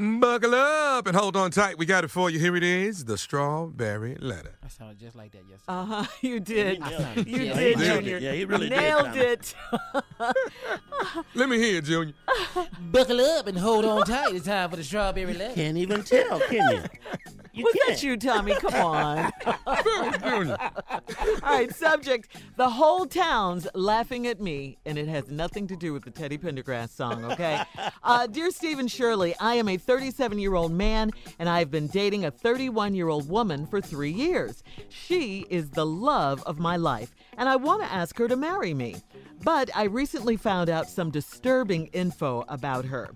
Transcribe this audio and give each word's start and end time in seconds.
Buckle 0.00 0.54
up 0.54 1.08
and 1.08 1.16
hold 1.16 1.34
on 1.36 1.50
tight. 1.50 1.76
We 1.76 1.84
got 1.84 2.04
it 2.04 2.08
for 2.08 2.30
you. 2.30 2.38
Here 2.38 2.54
it 2.54 2.62
is 2.62 3.04
the 3.06 3.18
strawberry 3.18 4.14
letter. 4.20 4.54
I 4.64 4.68
sounded 4.68 5.00
just 5.00 5.16
like 5.16 5.32
that 5.32 5.38
yesterday. 5.48 5.62
Uh 5.66 5.84
huh. 5.84 6.04
You 6.22 6.38
did. 6.38 6.80
I 6.80 6.90
You 7.16 7.24
just 7.24 7.26
did, 7.26 7.56
like 7.56 7.76
that. 7.78 7.94
Junior. 7.96 8.18
Yeah, 8.18 8.32
he 8.32 8.44
really 8.44 8.68
Nailed 8.68 9.06
Tommy. 9.06 9.18
it. 9.20 9.54
Let 11.34 11.48
me 11.48 11.58
hear 11.58 11.78
it, 11.78 11.84
Junior. 11.84 12.14
Buckle 12.92 13.20
up 13.20 13.48
and 13.48 13.58
hold 13.58 13.84
on 13.86 14.04
tight. 14.04 14.36
It's 14.36 14.46
time 14.46 14.70
for 14.70 14.76
the 14.76 14.84
strawberry 14.84 15.34
letter. 15.34 15.54
Can't 15.54 15.76
even 15.76 16.04
tell, 16.04 16.38
can 16.42 16.70
you? 16.76 16.82
You 17.58 17.64
Was 17.64 17.74
that 17.88 18.02
you, 18.04 18.16
Tommy? 18.16 18.54
Come 18.54 18.74
on. 18.74 19.32
All 19.66 20.54
right, 21.42 21.74
subject. 21.74 22.36
The 22.56 22.70
whole 22.70 23.04
town's 23.04 23.66
laughing 23.74 24.28
at 24.28 24.40
me, 24.40 24.78
and 24.86 24.96
it 24.96 25.08
has 25.08 25.28
nothing 25.28 25.66
to 25.66 25.76
do 25.76 25.92
with 25.92 26.04
the 26.04 26.12
Teddy 26.12 26.38
Pendergrass 26.38 26.90
song, 26.90 27.24
okay? 27.32 27.62
Uh, 28.04 28.28
Dear 28.28 28.52
Stephen 28.52 28.86
Shirley, 28.86 29.34
I 29.40 29.54
am 29.56 29.68
a 29.68 29.76
37 29.76 30.38
year 30.38 30.54
old 30.54 30.70
man, 30.70 31.10
and 31.40 31.48
I've 31.48 31.70
been 31.70 31.88
dating 31.88 32.24
a 32.24 32.30
31 32.30 32.94
year 32.94 33.08
old 33.08 33.28
woman 33.28 33.66
for 33.66 33.80
three 33.80 34.12
years. 34.12 34.62
She 34.88 35.44
is 35.50 35.70
the 35.70 35.86
love 35.86 36.42
of 36.44 36.60
my 36.60 36.76
life, 36.76 37.14
and 37.36 37.48
I 37.48 37.56
want 37.56 37.82
to 37.82 37.92
ask 37.92 38.16
her 38.18 38.28
to 38.28 38.36
marry 38.36 38.72
me. 38.72 38.96
But 39.42 39.70
I 39.74 39.84
recently 39.84 40.36
found 40.36 40.70
out 40.70 40.88
some 40.88 41.10
disturbing 41.10 41.86
info 41.88 42.44
about 42.48 42.84
her. 42.86 43.10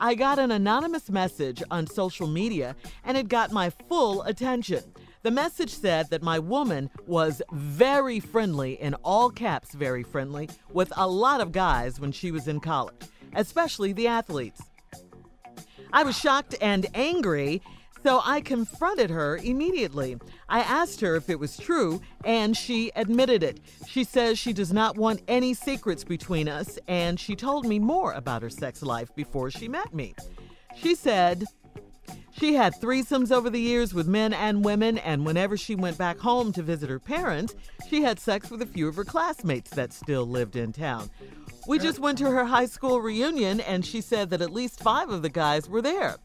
I 0.00 0.14
got 0.14 0.38
an 0.38 0.52
anonymous 0.52 1.10
message 1.10 1.62
on 1.70 1.86
social 1.86 2.28
media 2.28 2.76
and 3.04 3.16
it 3.16 3.28
got 3.28 3.50
my 3.52 3.70
full 3.70 4.22
attention. 4.22 4.82
The 5.22 5.30
message 5.32 5.74
said 5.74 6.10
that 6.10 6.22
my 6.22 6.38
woman 6.38 6.90
was 7.06 7.42
very 7.52 8.20
friendly, 8.20 8.80
in 8.80 8.94
all 9.02 9.30
caps, 9.30 9.74
very 9.74 10.04
friendly, 10.04 10.48
with 10.72 10.92
a 10.96 11.08
lot 11.08 11.40
of 11.40 11.50
guys 11.50 11.98
when 11.98 12.12
she 12.12 12.30
was 12.30 12.46
in 12.46 12.60
college, 12.60 12.94
especially 13.34 13.92
the 13.92 14.06
athletes. 14.06 14.62
I 15.92 16.04
was 16.04 16.16
shocked 16.16 16.54
and 16.60 16.86
angry, 16.94 17.60
so 18.02 18.20
I 18.24 18.40
confronted 18.40 19.10
her 19.10 19.36
immediately. 19.38 20.16
I 20.48 20.60
asked 20.60 21.00
her 21.00 21.16
if 21.16 21.28
it 21.28 21.38
was 21.38 21.56
true, 21.56 22.00
and 22.24 22.56
she 22.56 22.90
admitted 22.96 23.42
it. 23.42 23.60
She 23.86 24.04
says 24.04 24.38
she 24.38 24.52
does 24.52 24.72
not 24.72 24.96
want 24.96 25.22
any 25.28 25.54
secrets 25.54 26.04
between 26.04 26.48
us, 26.48 26.78
and 26.88 27.18
she 27.18 27.34
told 27.36 27.66
me 27.66 27.78
more 27.78 28.12
about 28.12 28.42
her 28.42 28.50
sex 28.50 28.82
life 28.82 29.14
before 29.14 29.50
she 29.50 29.68
met 29.68 29.92
me. 29.94 30.14
She 30.76 30.94
said, 30.94 31.44
she 32.30 32.54
had 32.54 32.74
threesomes 32.74 33.32
over 33.32 33.50
the 33.50 33.60
years 33.60 33.92
with 33.92 34.06
men 34.06 34.32
and 34.32 34.64
women, 34.64 34.98
and 34.98 35.26
whenever 35.26 35.56
she 35.56 35.74
went 35.74 35.98
back 35.98 36.18
home 36.18 36.52
to 36.52 36.62
visit 36.62 36.88
her 36.88 37.00
parents, 37.00 37.56
she 37.88 38.02
had 38.02 38.20
sex 38.20 38.48
with 38.48 38.62
a 38.62 38.66
few 38.66 38.86
of 38.86 38.94
her 38.94 39.04
classmates 39.04 39.70
that 39.70 39.92
still 39.92 40.24
lived 40.24 40.54
in 40.54 40.72
town. 40.72 41.10
We 41.66 41.78
just 41.78 41.98
went 41.98 42.16
to 42.18 42.30
her 42.30 42.44
high 42.44 42.66
school 42.66 43.00
reunion, 43.00 43.60
and 43.60 43.84
she 43.84 44.00
said 44.00 44.30
that 44.30 44.40
at 44.40 44.52
least 44.52 44.80
five 44.80 45.10
of 45.10 45.22
the 45.22 45.28
guys 45.28 45.68
were 45.68 45.82
there. 45.82 46.16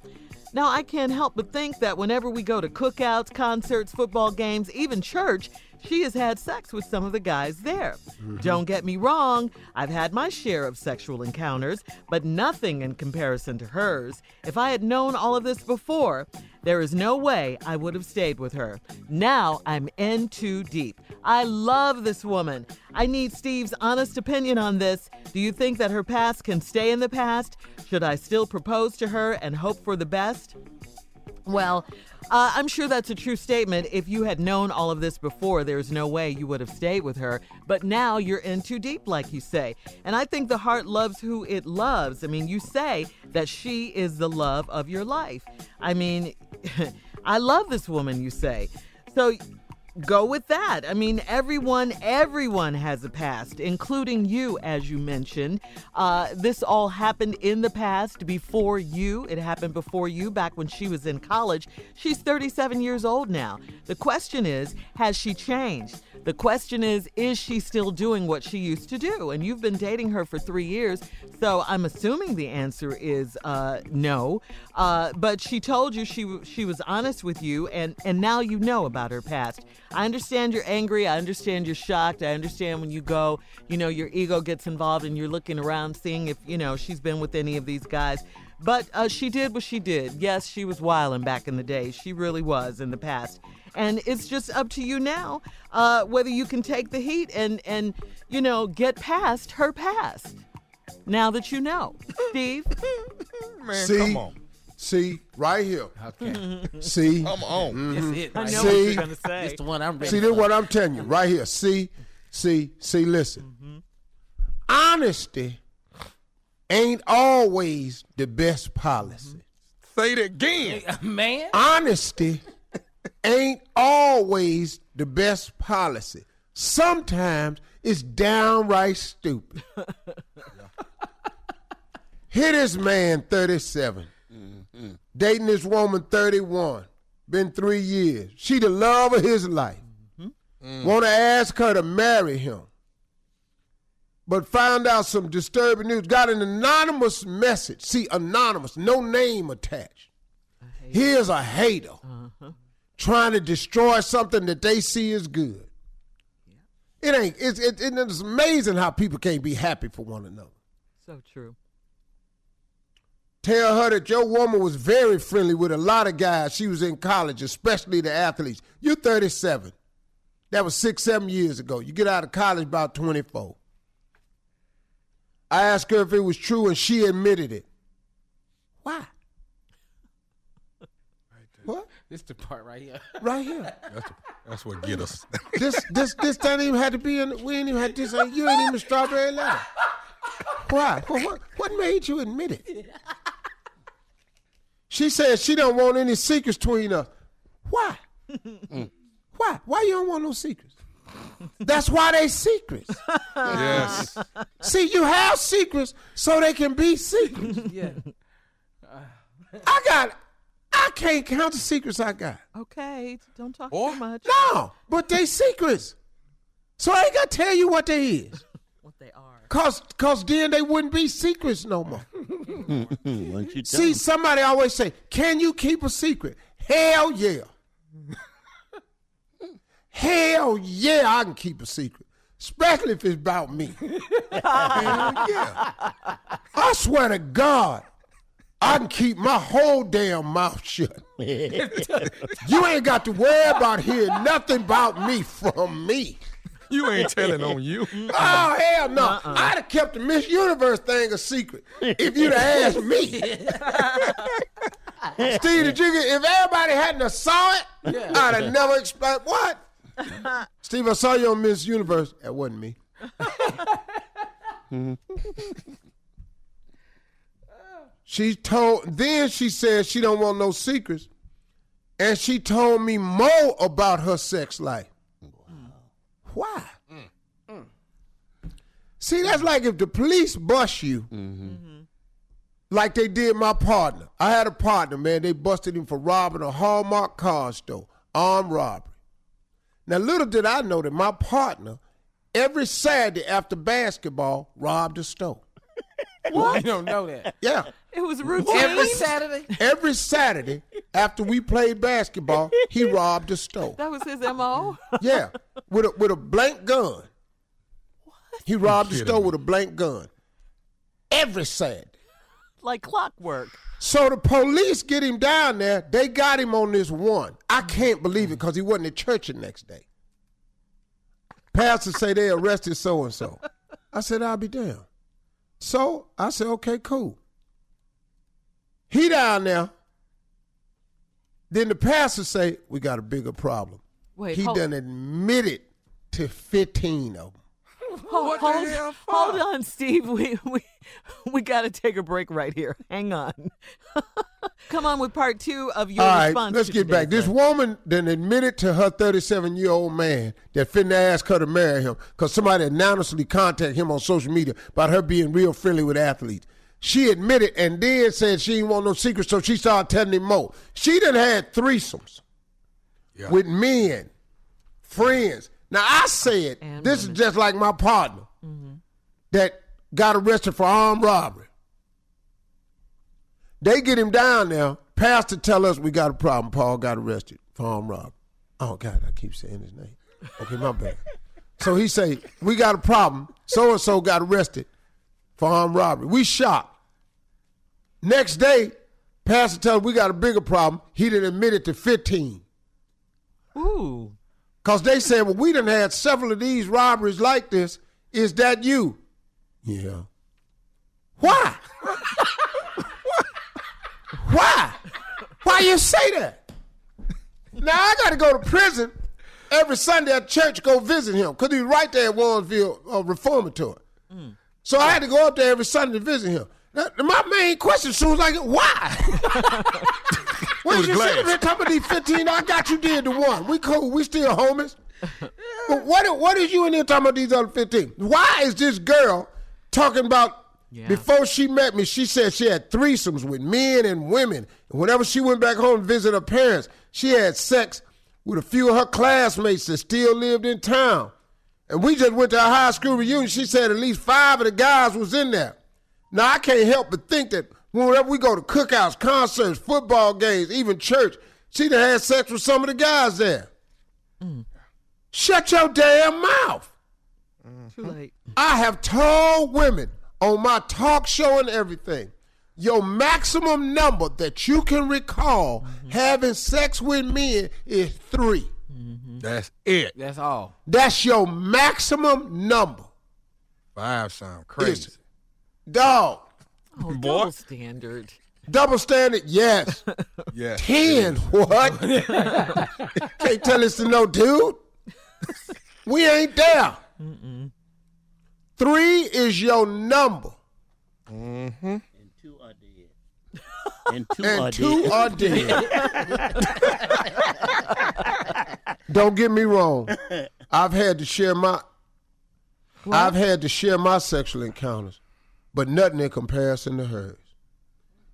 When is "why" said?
178.82-179.06, 190.70-191.04, 197.68-197.98, 199.38-199.60, 199.66-199.82, 201.90-202.12, 276.34-276.64, 401.20-401.56, 404.32-404.74, 405.44-405.60, 418.44-419.64, 427.98-428.44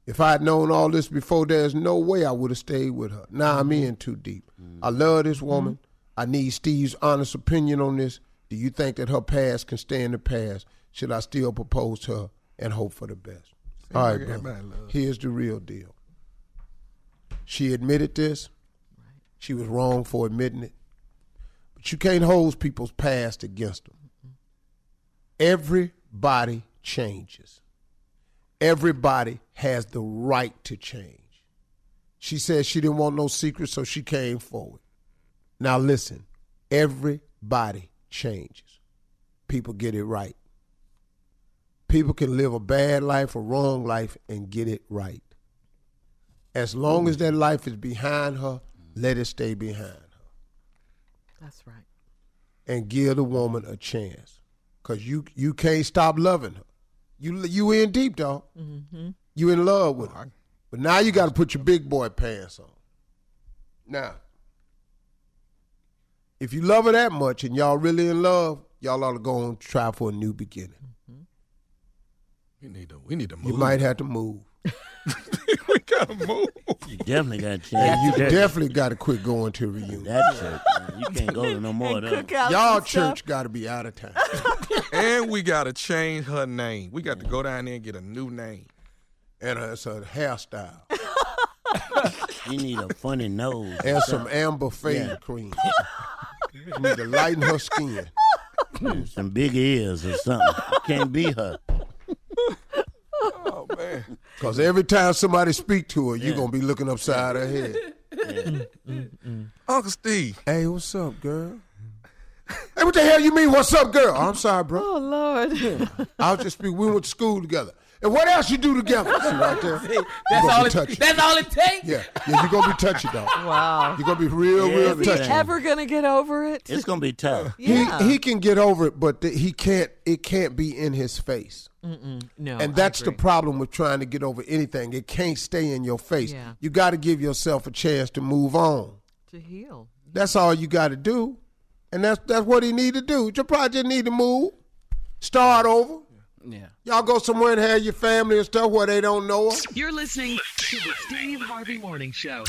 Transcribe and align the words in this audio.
If 0.05 0.19
I 0.19 0.31
had 0.31 0.41
known 0.41 0.72
all 0.72 0.89
this 0.89 1.08
before, 1.08 1.46
there's 1.46 1.75
no 1.75 1.98
way 1.98 2.25
I 2.25 2.31
would 2.31 2.51
have 2.51 2.58
stayed 2.58 2.91
with 2.91 3.12
her. 3.12 3.25
Now 3.29 3.60
I'm 3.60 3.72
in 3.72 3.96
too 3.96 4.15
deep. 4.15 4.51
I 4.81 4.89
love 4.89 5.25
this 5.25 5.41
woman. 5.41 5.77
I 6.17 6.25
need 6.25 6.50
Steve's 6.50 6.96
honest 7.01 7.36
opinion 7.36 7.79
on 7.79 7.98
this. 7.98 8.19
Do 8.50 8.55
you 8.55 8.72
think 8.72 8.96
that 8.96 9.10
her 9.10 9.22
past 9.22 9.67
can 9.67 9.77
stay 9.77 10.01
in 10.01 10.12
the 10.12 10.17
past? 10.17 10.65
Should 10.91 11.12
I 11.12 11.19
still 11.19 11.53
propose 11.53 12.00
to 12.01 12.15
her 12.15 12.29
and 12.58 12.74
hope 12.74 12.93
for 12.93 13.08
the 13.08 13.15
best? 13.15 13.53
All 13.93 14.17
right, 14.17 14.41
bro. 14.41 14.63
Here's 14.88 15.19
the 15.19 15.29
real 15.29 15.60
deal. 15.60 15.96
She 17.46 17.74
admitted 17.74 18.15
this. 18.15 18.50
She 19.38 19.53
was 19.53 19.67
wrong 19.67 20.03
for 20.03 20.25
admitting 20.25 20.63
it. 20.63 20.74
But 21.75 21.91
you 21.91 21.98
can't 21.98 22.24
hold 22.24 22.60
people's 22.60 22.91
past 22.91 23.43
against 23.43 23.86
them. 23.86 23.96
Everybody 25.39 26.63
changes. 26.89 27.62
Everybody 28.60 29.39
has 29.53 29.86
the 29.86 30.01
right 30.01 30.53
to 30.63 30.75
change. 30.75 31.43
She 32.17 32.39
said 32.39 32.65
she 32.65 32.81
didn't 32.81 32.98
want 32.98 33.15
no 33.15 33.27
secrets, 33.27 33.74
so 33.74 33.84
she 33.84 34.01
came 34.01 34.39
forward. 34.39 34.81
Now 35.60 35.77
listen, 35.77 36.25
everybody 36.72 37.89
changes. 38.10 38.79
People 39.48 39.74
get 39.74 39.93
it 39.93 40.03
right. 40.03 40.36
People 41.88 42.13
can 42.13 42.36
live 42.36 42.53
a 42.53 42.60
bad 42.60 43.03
life, 43.03 43.36
a 43.36 43.39
wrong 43.39 43.86
life, 43.86 44.17
and 44.27 44.50
get 44.50 44.67
it 44.67 44.81
right. 44.89 45.24
As 46.55 46.75
long 46.75 47.08
as 47.08 47.17
that 47.17 47.34
life 47.34 47.67
is 47.67 47.75
behind 47.75 48.39
her, 48.39 48.62
let 48.96 49.17
it 49.17 49.25
stay 49.25 49.53
behind 49.53 49.93
her. 49.93 50.27
That's 51.39 51.65
right. 51.65 51.86
And 52.67 52.89
give 52.89 53.15
the 53.15 53.24
woman 53.24 53.63
a 53.65 53.77
chance. 53.77 54.41
Cause 54.84 55.03
you 55.03 55.25
you 55.36 55.53
can't 55.53 55.86
stop 55.86 56.17
loving 56.17 56.55
her. 56.55 56.63
You 57.19 57.43
you 57.45 57.71
in 57.71 57.91
deep, 57.91 58.15
dog. 58.15 58.43
Mm-hmm. 58.57 59.09
You 59.35 59.49
in 59.49 59.65
love 59.65 59.97
with 59.97 60.11
her. 60.13 60.31
But 60.71 60.79
now 60.79 60.99
you 60.99 61.11
got 61.11 61.25
to 61.25 61.31
put 61.31 61.53
your 61.53 61.63
big 61.63 61.89
boy 61.89 62.09
pants 62.09 62.59
on. 62.59 62.69
Now, 63.88 64.15
if 66.39 66.53
you 66.53 66.61
love 66.61 66.85
her 66.85 66.91
that 66.91 67.11
much 67.11 67.43
and 67.43 67.55
y'all 67.55 67.77
really 67.77 68.07
in 68.07 68.21
love, 68.21 68.63
y'all 68.79 69.03
ought 69.03 69.13
to 69.13 69.19
go 69.19 69.47
and 69.47 69.59
try 69.59 69.91
for 69.91 70.09
a 70.09 70.11
new 70.11 70.33
beginning. 70.33 70.75
Mm-hmm. 71.11 71.23
We 72.61 72.69
need 72.69 72.89
to. 72.89 73.01
We 73.05 73.15
need 73.15 73.29
to 73.29 73.38
move. 73.38 73.47
You 73.47 73.57
might 73.57 73.81
have 73.81 73.97
to 73.97 74.03
move. 74.03 74.41
we 75.73 75.79
gotta 75.79 76.27
move. 76.27 76.47
You 76.88 76.97
definitely 76.97 77.38
got 77.39 77.63
to 77.63 77.69
change. 77.69 77.73
And 77.75 78.17
you 78.19 78.29
definitely 78.29 78.73
got 78.73 78.89
to 78.89 78.95
quit 78.95 79.23
going 79.23 79.51
to 79.53 79.67
reunion. 79.69 80.03
that 80.05 80.23
church. 80.39 80.61
man. 80.89 80.99
You 80.99 81.05
can't 81.07 81.33
go 81.33 81.43
to 81.43 81.59
no 81.59 81.71
more 81.73 81.97
of 81.99 82.03
And 82.05 82.29
Y'all 82.31 82.81
church 82.81 83.25
got 83.25 83.43
to 83.43 83.49
be 83.49 83.67
out 83.69 83.85
of 83.85 83.95
town. 83.95 84.13
and 84.93 85.29
we 85.29 85.41
gotta 85.41 85.73
change 85.73 86.25
her 86.25 86.45
name. 86.45 86.89
We 86.91 87.01
got 87.01 87.19
to 87.19 87.25
go 87.25 87.43
down 87.43 87.65
there 87.65 87.75
and 87.75 87.83
get 87.83 87.95
a 87.95 88.01
new 88.01 88.29
name. 88.29 88.65
and 89.41 89.59
it's 89.59 89.85
a 89.85 90.01
hairstyle 90.01 90.81
You 92.49 92.57
need 92.57 92.79
a 92.79 92.93
funny 92.95 93.27
nose. 93.29 93.77
and 93.85 94.01
some 94.03 94.25
Ambi 94.27 94.73
fade 94.73 95.07
Yeah. 95.07 95.15
cream. 95.17 95.53
You 96.53 96.65
need 96.79 96.97
to 96.97 97.05
lighten 97.05 97.43
her 97.43 97.59
skin. 97.59 98.09
some 99.05 99.29
big 99.29 99.55
ears 99.55 100.05
or 100.05 100.13
something. 100.15 100.47
Can't 100.88 101.11
be 101.11 101.31
her. 101.31 101.59
Man. 104.41 104.51
Because 104.51 104.60
every 104.60 104.84
time 104.84 105.13
somebody 105.13 105.53
speak 105.53 105.88
to 105.89 106.12
her, 106.12 106.15
you're 106.15 106.36
going 106.36 106.51
to 106.51 106.58
be 106.58 106.62
looking 106.63 106.89
upside 106.89 107.36
her 107.36 107.48
head. 107.48 107.75
Uncle 109.67 109.91
Steve. 109.91 110.39
Hey, 110.46 110.67
what's 110.67 110.93
up, 110.96 111.19
girl? 111.22 111.60
Hey, 112.75 112.84
what 112.84 112.93
the 112.96 113.01
hell 113.01 113.19
you 113.19 113.34
mean, 113.34 113.51
what's 113.51 113.74
up, 113.74 113.93
girl? 113.93 114.15
I'm 114.15 114.34
sorry, 114.34 114.63
bro. 114.63 114.81
Oh 114.84 114.98
Lord. 114.98 115.51
I 116.17 116.31
was 116.31 116.41
just 116.41 116.58
speaking. 116.58 116.77
We 116.77 116.89
went 116.89 117.03
to 117.03 117.10
school 117.10 117.41
together. 117.41 117.74
And 118.01 118.13
what 118.13 118.27
else 118.29 118.50
you 118.50 118.58
do 118.58 118.75
together? 118.75 119.12
See 119.22 119.27
right 119.36 119.62
there? 119.62 119.79
That's 120.29 120.48
all 120.48 120.65
it. 120.65 120.72
touchy. 120.72 120.96
That's 120.96 121.20
all 121.20 121.36
it 121.38 121.51
takes. 121.51 121.84
Yeah, 121.86 122.03
yeah, 122.27 122.41
you're 122.41 122.50
going 122.50 122.63
to 122.63 122.70
be 122.70 122.75
touchy, 122.77 123.10
dog. 123.10 123.27
wow. 123.46 123.96
You're 123.98 124.06
going 124.06 124.18
to 124.18 124.24
be 124.24 124.27
real, 124.34 124.70
real 124.70 124.89
Every 124.89 125.06
touchy. 125.06 125.24
time. 125.24 125.32
Ever 125.39 125.60
gonna 125.60 125.86
get 125.86 126.06
over 126.06 126.46
it? 126.46 126.70
It's 126.70 126.86
gonna 126.86 127.01
be 127.01 127.12
tough. 127.13 127.53
yeah. 127.60 128.00
He, 128.00 128.12
he 128.12 128.18
can 128.18 128.39
get 128.39 128.58
over 128.58 128.88
it, 128.88 129.00
but 129.00 129.22
the, 129.22 129.29
he 129.29 129.51
can't. 129.51 129.91
It 130.06 130.24
can't 130.24 130.56
be 130.56 130.77
in 130.77 130.94
his 130.94 131.20
face. 131.20 131.68
Mm-mm, 131.86 132.27
no. 132.38 132.53
And 132.53 132.74
I 132.74 132.75
that's 132.75 133.01
the 133.01 133.12
problem 133.12 133.60
with 133.60 133.70
trying 133.72 134.00
to 134.00 134.06
get 134.06 134.24
over 134.24 134.44
anything. 134.48 134.94
It 134.94 135.08
can't 135.08 135.38
stay 135.38 135.72
in 135.72 135.84
your 135.84 136.00
face. 136.00 136.32
Yeah. 136.34 136.53
You 136.60 136.70
got 136.70 136.91
to 136.91 136.98
give 136.98 137.22
yourself 137.22 137.68
a 137.68 137.72
chance 137.72 138.10
to 138.12 138.22
move 138.22 138.56
on. 138.56 138.94
to 139.32 139.39
heal. 139.39 139.88
That's 140.12 140.36
all 140.36 140.53
you 140.53 140.68
got 140.68 140.88
to 140.89 140.96
do, 140.96 141.38
and 141.91 142.03
that's 142.03 142.20
that's 142.25 142.46
what 142.46 142.63
he 142.63 142.72
need 142.72 142.94
to 142.96 143.01
do. 143.01 143.32
Your 143.36 143.44
project 143.44 143.74
just 143.74 143.86
need 143.86 144.06
to 144.06 144.12
move, 144.12 144.51
start 145.20 145.65
over. 145.65 146.00
Yeah. 146.48 146.67
Y'all 146.84 147.03
go 147.03 147.19
somewhere 147.19 147.53
and 147.53 147.62
have 147.62 147.84
your 147.84 147.93
family 147.93 148.38
and 148.38 148.46
stuff 148.46 148.72
where 148.72 148.88
they 148.88 149.01
don't 149.01 149.27
know 149.27 149.51
her. 149.51 149.58
You're 149.74 149.91
listening 149.91 150.38
to 150.58 150.75
the 150.77 150.93
Steve 151.08 151.41
Harvey 151.41 151.77
Morning 151.77 152.12
Show. 152.12 152.43